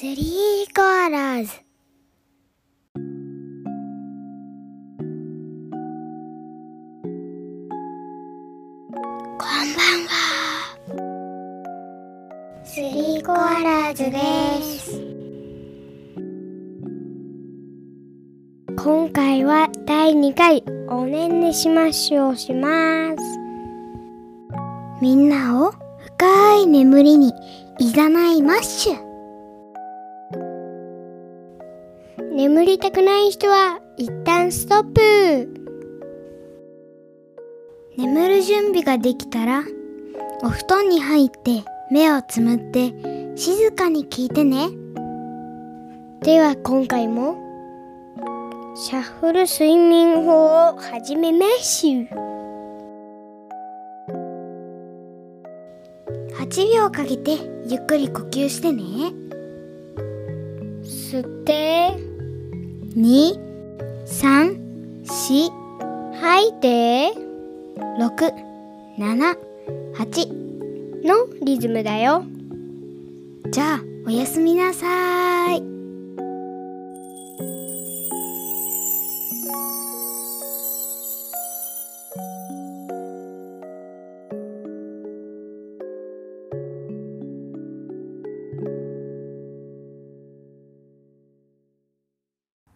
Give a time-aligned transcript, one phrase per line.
[0.00, 0.16] スリー
[0.76, 1.50] コアラーズ。
[2.94, 3.00] こ
[9.40, 10.14] んばんは。
[12.62, 14.20] スリーコアラーズで
[14.62, 15.02] す。
[18.80, 23.16] 今回は第2回おねんねしましょうします。
[25.02, 27.32] みんなを深い眠りに
[27.80, 29.07] いざないマッシュ。
[32.68, 35.48] りたくない人は一旦ストップ。
[37.96, 39.64] 眠る準備ができたら
[40.42, 42.92] お布団に入って目をつむって
[43.36, 44.68] 静かに聞いてね。
[46.20, 47.38] では今回も
[48.76, 52.28] シャッフル睡眠法を始めましょう
[56.36, 58.82] 8秒かけてゆっくり呼吸してね。
[60.82, 62.07] 吸って
[62.98, 63.32] 2、
[64.06, 64.58] 3、
[65.04, 65.52] 4
[66.20, 67.12] 吐いて
[67.96, 68.34] 6、
[68.98, 69.38] 7、
[69.94, 72.24] 8のリズムだよ。
[73.52, 75.77] じゃあおやすみなさい。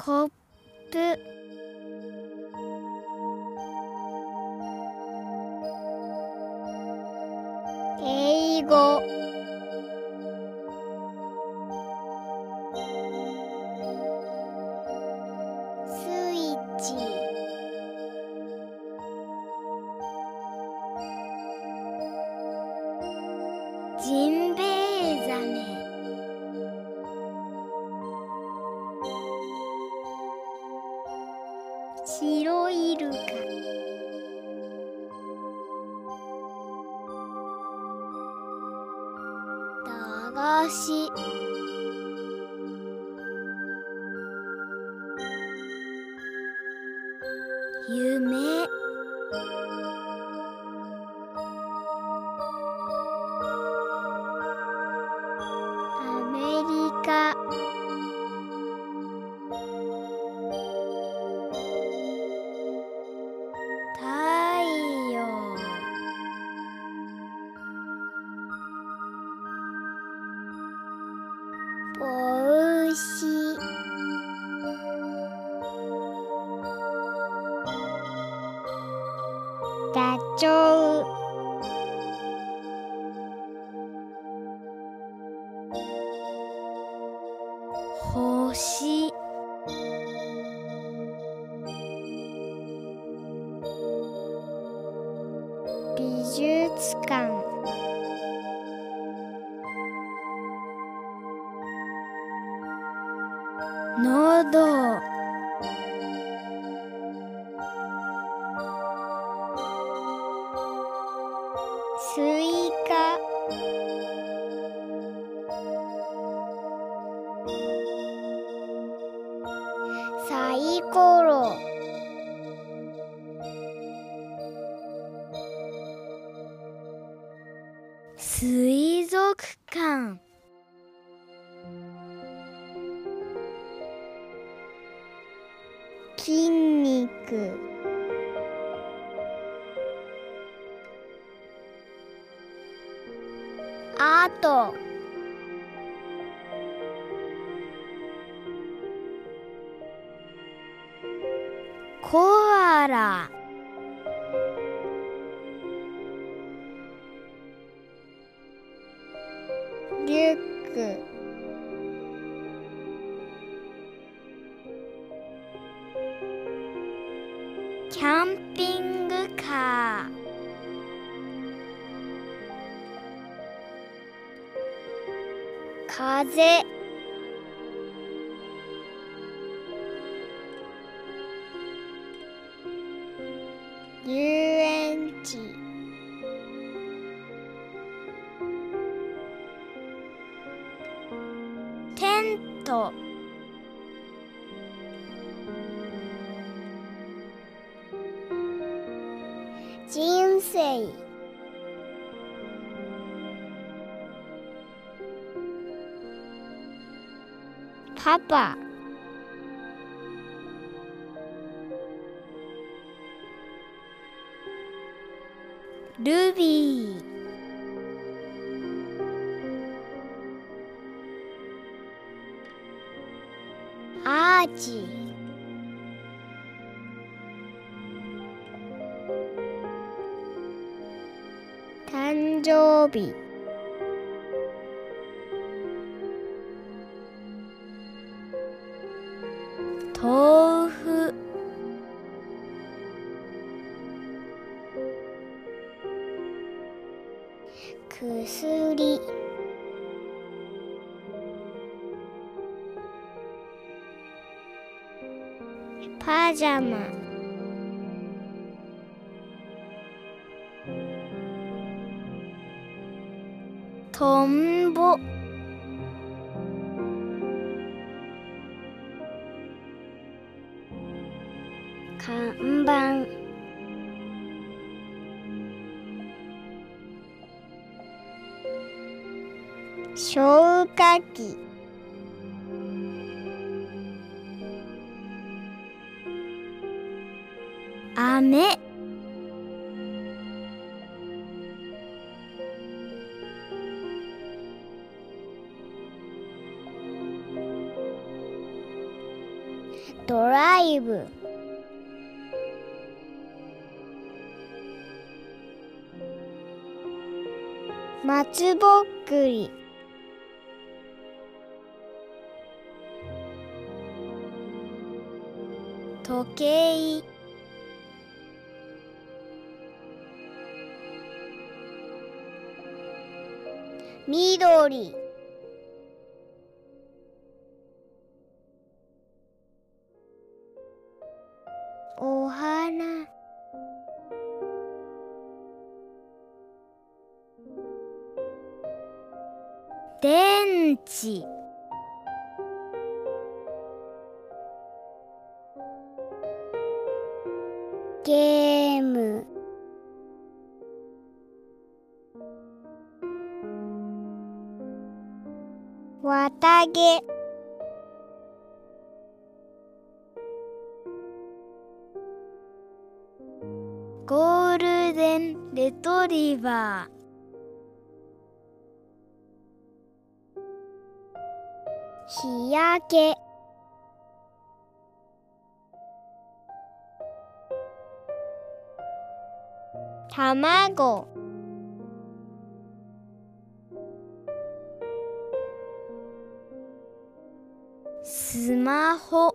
[0.05, 0.31] コッ
[0.91, 0.99] プ。
[8.05, 9.22] 英語。
[32.23, 33.17] 白イルカ
[39.85, 41.11] 駄菓子。
[47.89, 48.42] 夢。
[96.73, 97.42] Lutzkang.
[160.73, 160.97] く。
[167.91, 170.23] キャンピングカー。
[175.87, 176.72] 風。
[208.13, 208.59] パパ
[215.99, 217.03] ルビー
[224.05, 224.85] アーチ
[231.91, 233.32] 誕生日
[256.33, 256.47] パジ
[287.95, 288.59] 雨。
[300.07, 301.07] ドライブ。
[308.05, 309.51] 松ぼっくり。
[316.03, 317.12] 時計。
[324.69, 324.95] 緑
[331.99, 332.85] お花。
[340.01, 341.25] 電池。
[348.05, 349.32] ゲーム。
[356.23, 357.01] 綿毛。
[364.07, 366.91] ゴールデンレトリバー。
[372.07, 373.17] 日焼け。
[380.15, 381.12] 卵。
[388.35, 389.31] スマホ。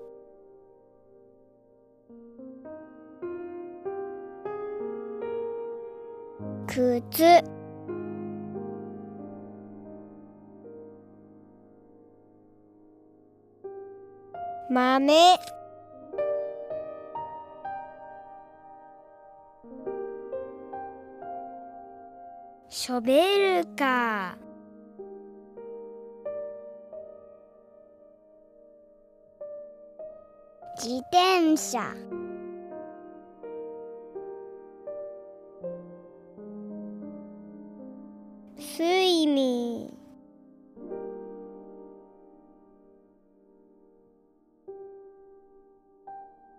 [6.66, 7.44] 靴。
[14.72, 15.40] 豆。
[22.68, 24.47] ショベルカー。
[31.10, 31.94] 転車。
[38.60, 39.98] スイミー。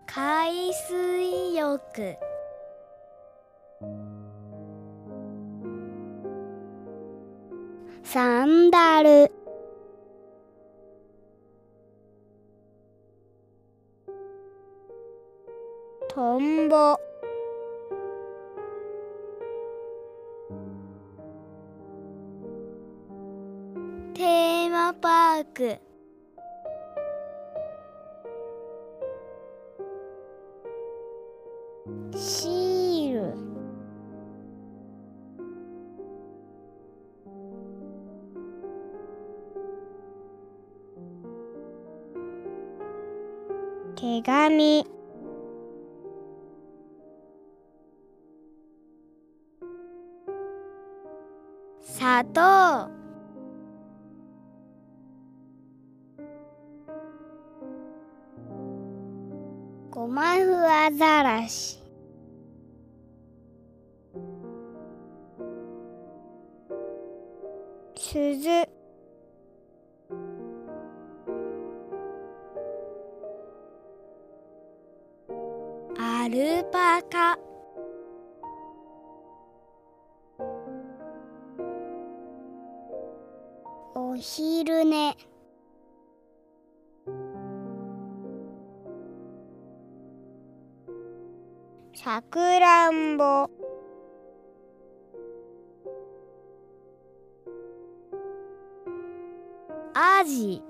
[0.06, 2.27] 海水浴。
[25.58, 25.78] パー
[32.12, 33.34] クシール。
[43.96, 44.86] 手紙。
[51.80, 52.97] 砂糖。
[60.90, 61.77] フ
[93.18, 93.50] んぼ。
[99.94, 100.62] アジ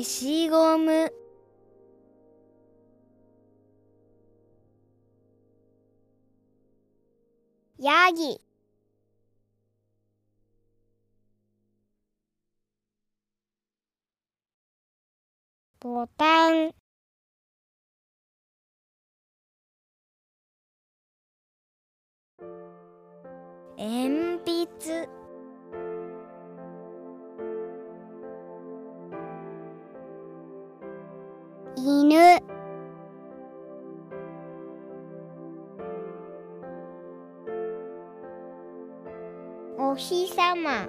[0.00, 1.12] 消しゴム。
[7.78, 8.40] ヤギ。
[15.80, 16.72] ボタン。
[23.76, 25.19] 鉛筆。
[39.90, 40.86] お日さま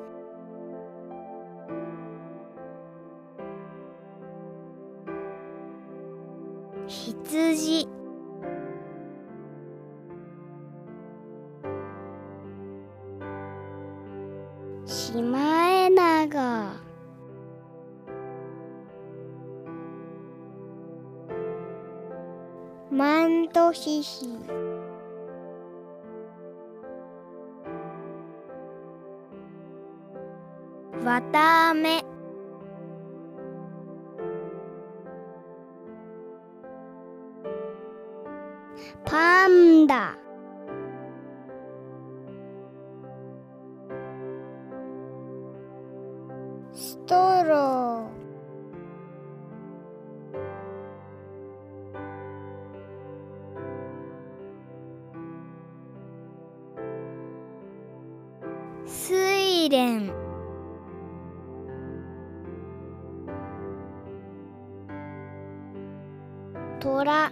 [6.88, 7.88] 羊。
[14.86, 16.74] シマエナガ。
[22.92, 24.71] マントヒヒ。
[31.12, 32.11] わたあめ。
[67.02, 67.32] ほら。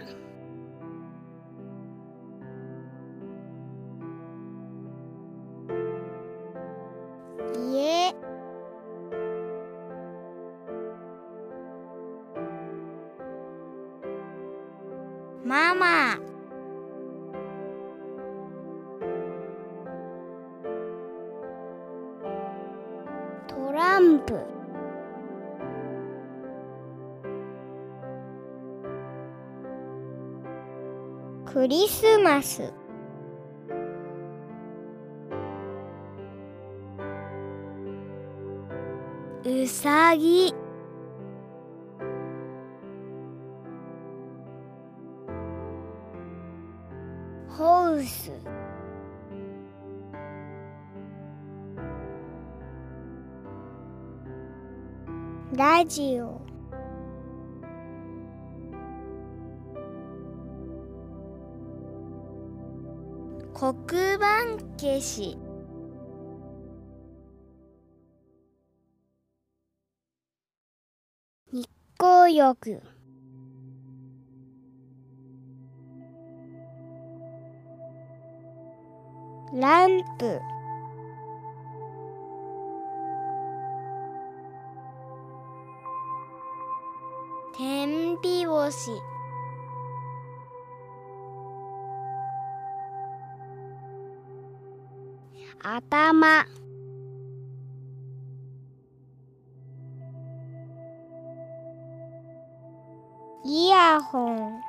[31.60, 32.72] クリスマス。
[39.44, 40.54] うさぎ。
[47.46, 48.32] ホウス。
[55.52, 56.39] ラジオ。
[63.60, 63.74] 黒
[64.16, 65.36] 板消し
[71.52, 72.80] 日光浴。
[79.52, 80.40] ランプ。
[87.58, 88.90] 天日干し
[95.62, 96.46] 頭。
[103.44, 104.60] イヤホン。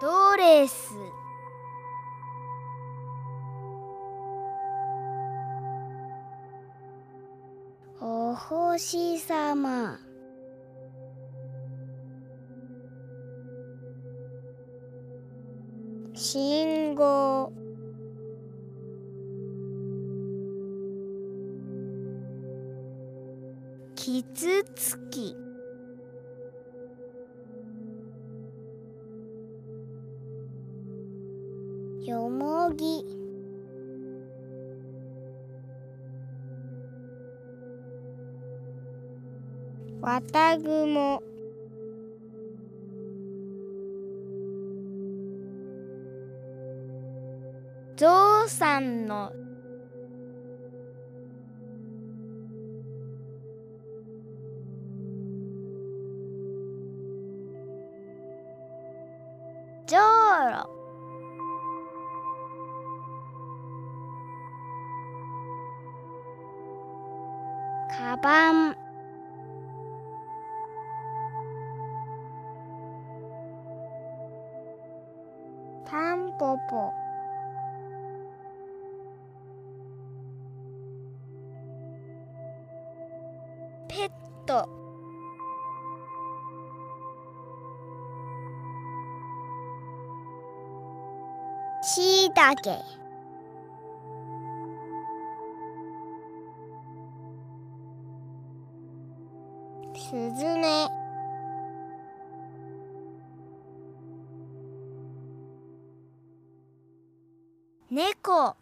[0.00, 0.94] ドレス。
[8.00, 9.54] お星さ
[16.36, 17.52] 信号。
[23.94, 25.36] 傷つき。
[32.04, 33.04] よもぎ。
[40.00, 41.22] わたぐも。
[48.54, 49.32] さんの。
[76.68, 77.03] ポ。
[84.54, 84.68] と
[91.82, 92.78] しいたけ。
[99.96, 100.88] すずめ。
[107.90, 108.56] 猫。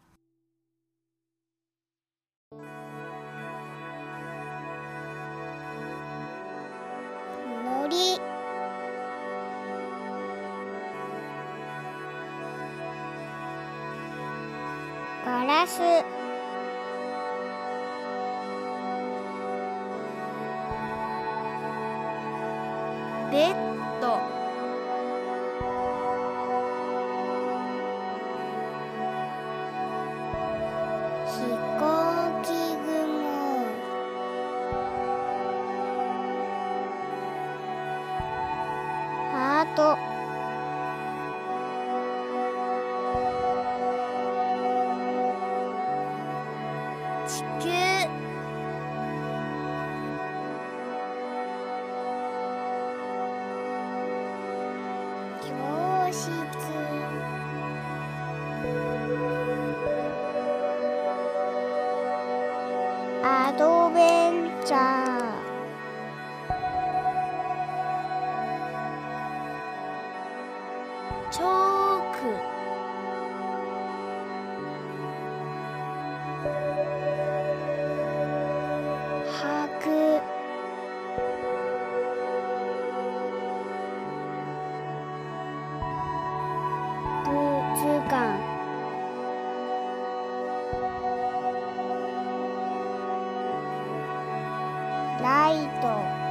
[95.23, 96.22] ライト。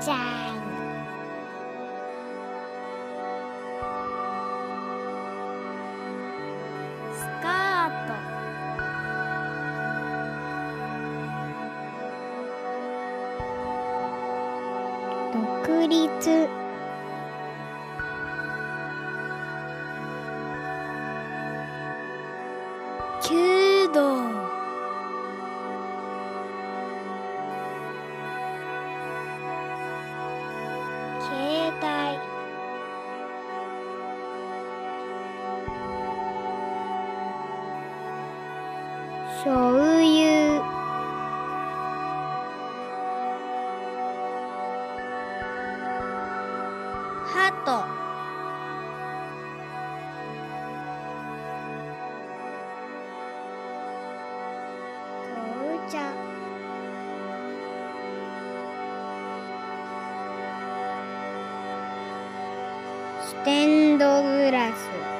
[0.00, 0.49] 在
[63.30, 65.19] ステンドグラス。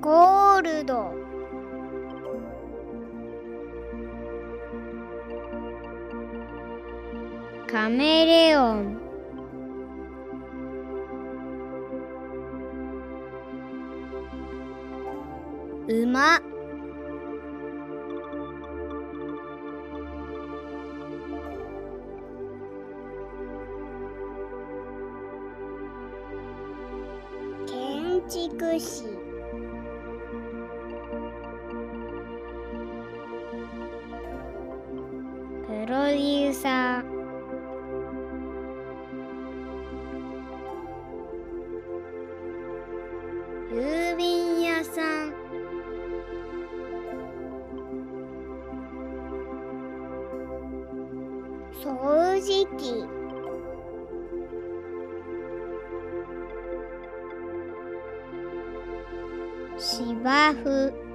[0.00, 1.12] ゴールド。
[7.70, 8.98] カメレオン。
[15.86, 16.49] 馬。
[59.80, 61.09] 芝生。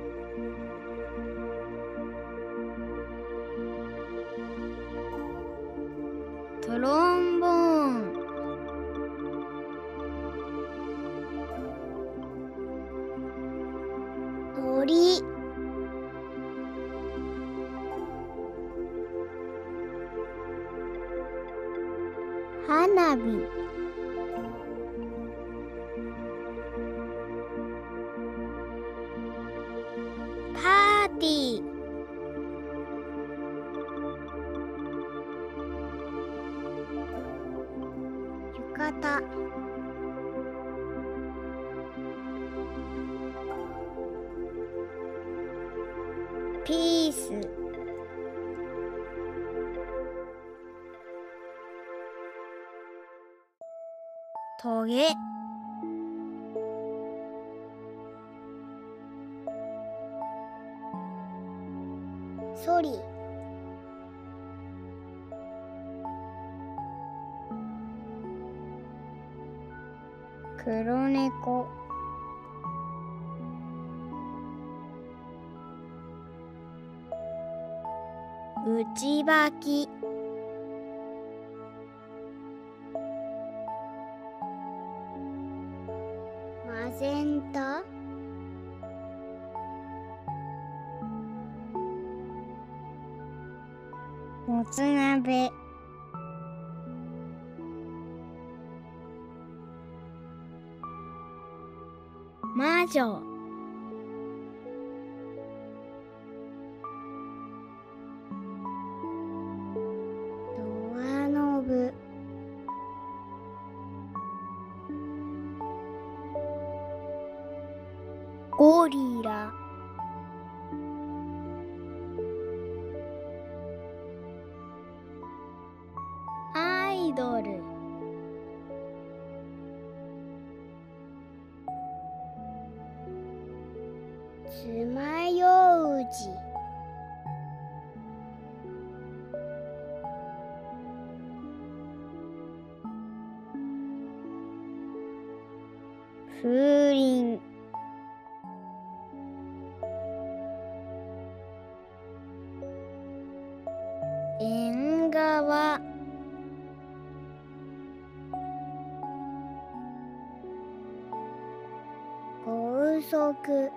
[62.56, 62.90] ソリ。
[70.58, 71.68] 黒猫。
[78.66, 79.90] 内履き。
[102.86, 103.25] 九上。
[163.26, 163.72] 遠く。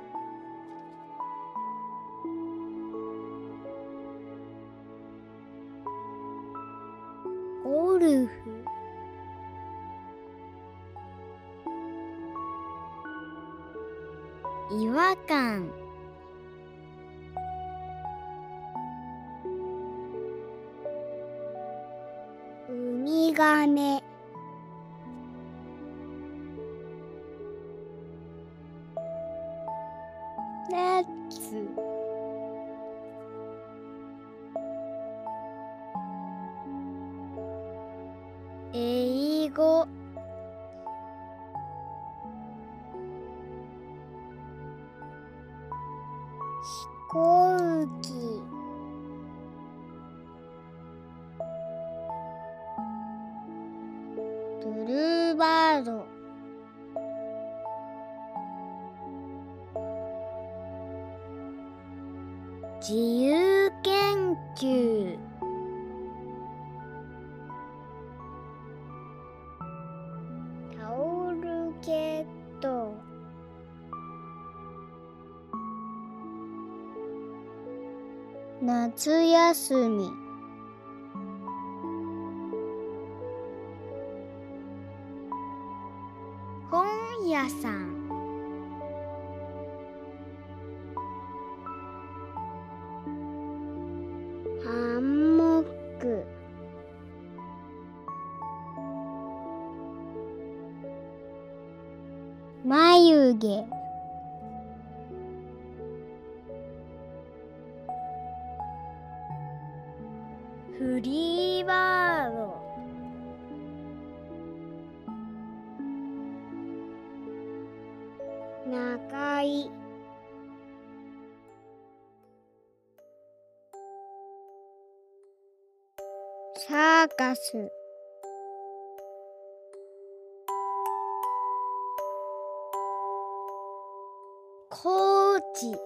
[7.64, 8.30] ゴルフ。
[14.70, 15.70] 違和感。
[22.68, 24.07] ウミガメ。
[79.00, 80.10] 夏休み。
[86.68, 87.97] 本屋さん。
[127.28, 127.52] サーカス
[134.70, 135.76] コーチ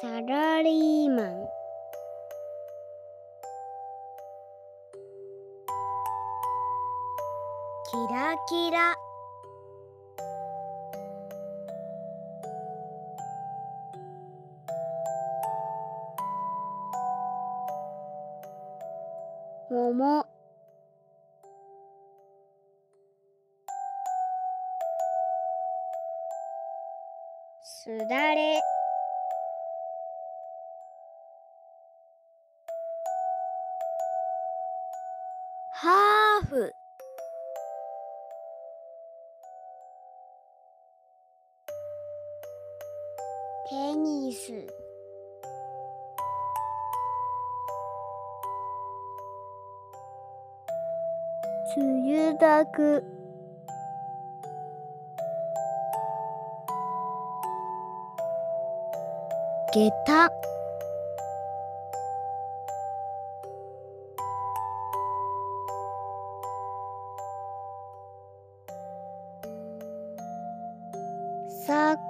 [0.00, 1.48] サラリーマン。
[7.90, 8.97] キラキラ。
[19.98, 20.37] comment
[52.66, 53.04] く。
[59.72, 60.30] 下駄。
[71.66, 72.07] サッ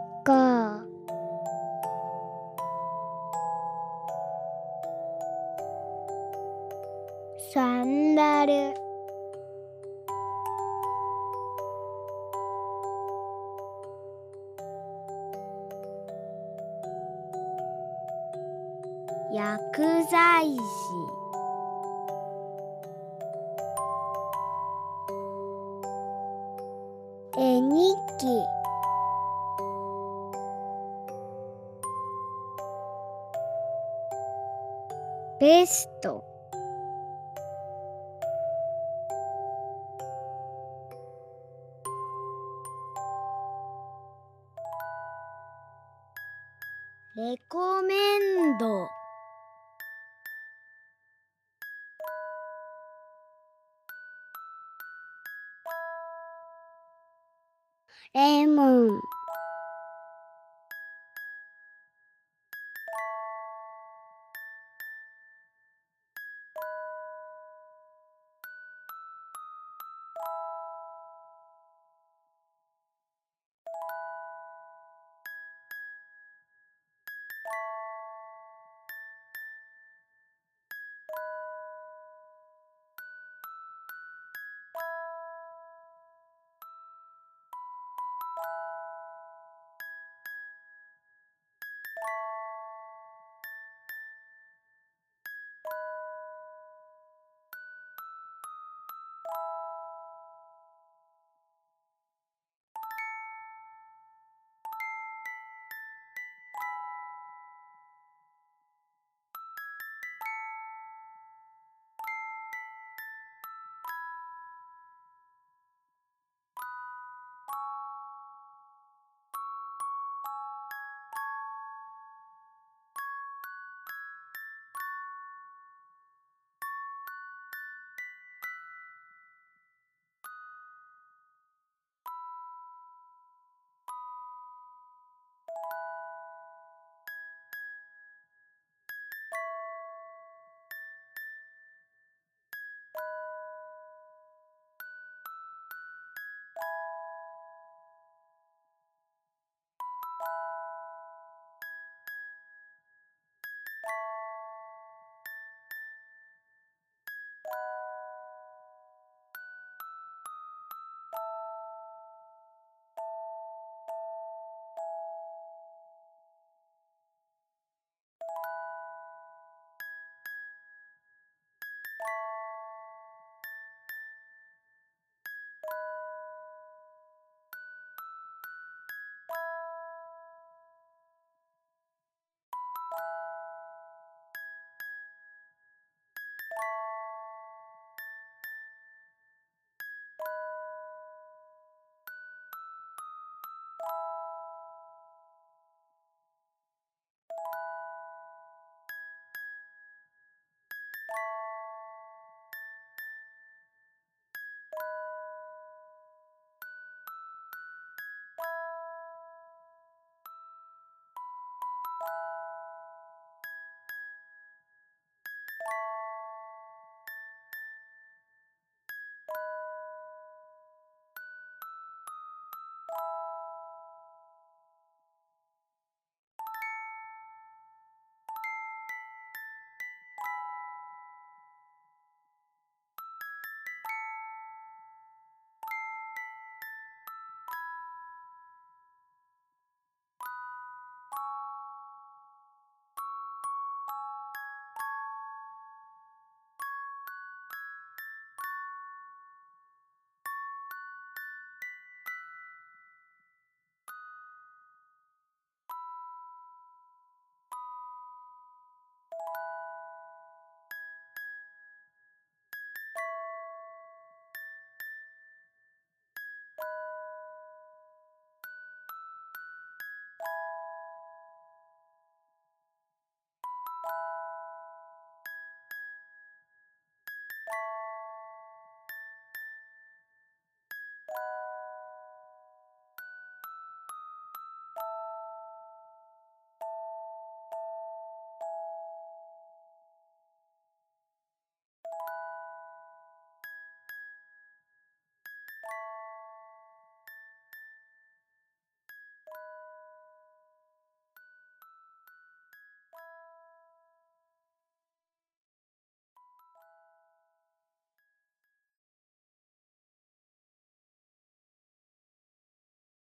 [20.49, 20.63] 薬剤師
[27.37, 28.27] 絵日記。
[35.41, 36.28] ベスト。